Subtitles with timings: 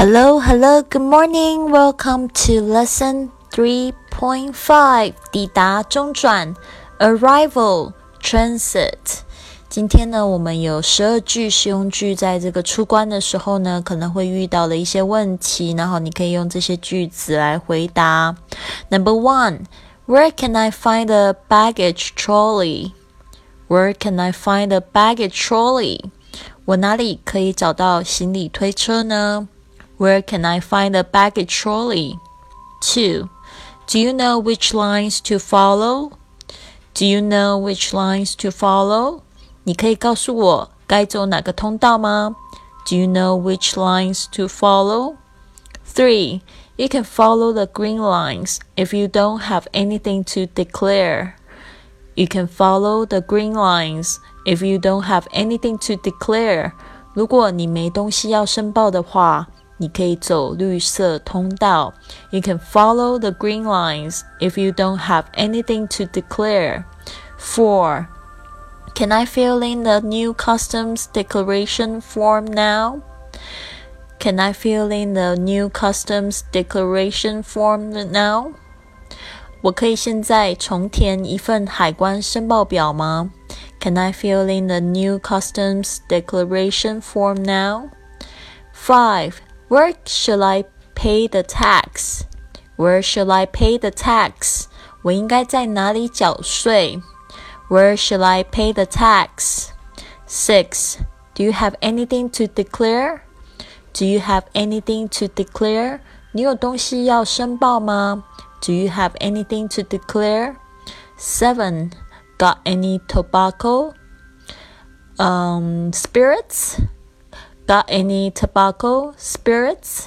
[0.00, 1.70] Hello, hello, good morning.
[1.70, 5.12] Welcome to lesson 3.5.
[5.30, 6.54] 抵达中转
[6.98, 7.92] arrival
[8.22, 9.20] transit.
[9.68, 18.36] 今天呢，我们有十二句实用句，在这个出关的时候呢，可能会遇到的一些问题，然后你可以用这些句子来回答。
[18.88, 19.66] Number one,
[20.06, 22.92] where can I find a baggage trolley?
[23.68, 26.00] Where can I find a baggage trolley?
[26.64, 29.48] 我哪里可以找到行李推车呢
[30.00, 32.18] ？where can I find a baggage trolley?
[32.80, 33.28] 2.
[33.86, 36.12] Do you know which lines to follow?
[36.94, 39.22] Do you know which lines to follow?
[39.64, 42.36] 你可以告诉我该走哪个通道吗？
[42.88, 45.16] Do you know which lines to follow?
[45.86, 46.40] 3.
[46.76, 51.34] You can follow the green lines if you don't have anything to declare.
[52.14, 56.72] You can follow the green lines if you don't have anything to declare.
[57.14, 59.48] 如果你没东西要申报的话。
[59.80, 61.92] 你可以走绿色通道。
[62.30, 66.84] You can follow the green lines if you don't have anything to declare.
[67.38, 68.06] 4.
[68.94, 73.02] Can I fill in the new customs declaration form now?
[74.18, 78.52] Can I fill in the new customs declaration form now?
[79.62, 83.30] 我可以现在重填一份海关申报表吗？
[83.80, 87.90] Can I fill in the new customs declaration form now?
[88.72, 89.32] 5.
[89.70, 92.24] Where should I pay the tax?
[92.76, 94.66] Where should I pay the tax?
[95.02, 97.00] 我应该在哪里缴税？
[97.68, 99.68] Where should I pay the tax?
[100.28, 100.98] Six.
[101.34, 103.22] Do you have anything to declare?
[103.92, 106.00] Do you have anything to declare?
[106.32, 108.24] 你有东西要申报吗？
[108.60, 110.56] Do you have anything to declare?
[111.18, 111.92] Seven.
[112.38, 113.94] Got any tobacco?
[115.18, 116.78] Um, spirits?
[117.66, 120.06] Got any tobacco spirits?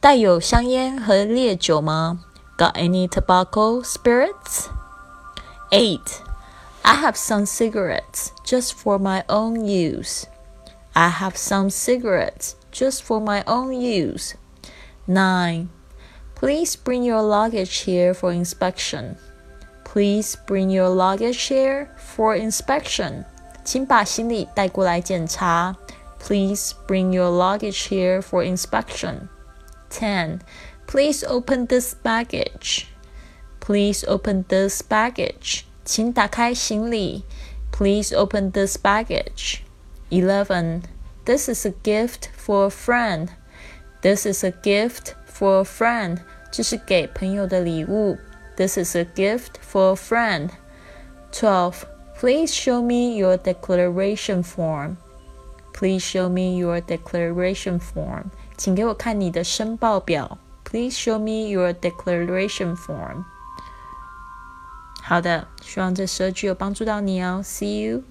[0.00, 2.24] 带有香烟和烈酒吗？
[2.58, 4.66] Got any tobacco spirits?
[5.70, 6.20] Eight.
[6.82, 10.24] I have some cigarettes just for my own use.
[10.92, 14.34] I have some cigarettes just for my own use.
[15.06, 15.68] Nine.
[16.34, 19.16] Please bring your luggage here for inspection.
[19.84, 23.24] Please bring your luggage here for inspection.
[23.64, 25.76] 请把行李带过来检查。
[26.24, 29.28] Please bring your luggage here for inspection.
[29.90, 30.42] 10.
[30.86, 32.88] Please open this baggage.
[33.60, 35.64] Please open this baggage.
[35.84, 37.24] 请打开行李.
[37.72, 39.62] Please open this baggage.
[40.10, 40.82] 11.
[41.24, 43.28] This is a gift for a friend.
[44.02, 46.18] This is a gift for a friend.
[46.50, 48.18] 这是给朋友的礼物.
[48.56, 50.50] This is a gift for a friend.
[51.32, 51.84] 12.
[52.18, 54.96] Please show me your declaration form.
[55.74, 58.24] Please show me your declaration form.
[58.56, 60.38] 请给我看你的申报表。
[60.64, 63.24] Please show me your declaration form.
[65.02, 67.40] 好的，希望这十二句有帮助到你哦。
[67.42, 68.02] See you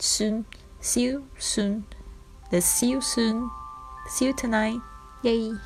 [0.00, 0.44] soon.
[0.80, 1.82] See you soon.
[2.50, 3.48] Let's see you soon.
[4.08, 4.80] See you tonight.
[5.22, 5.56] Yay.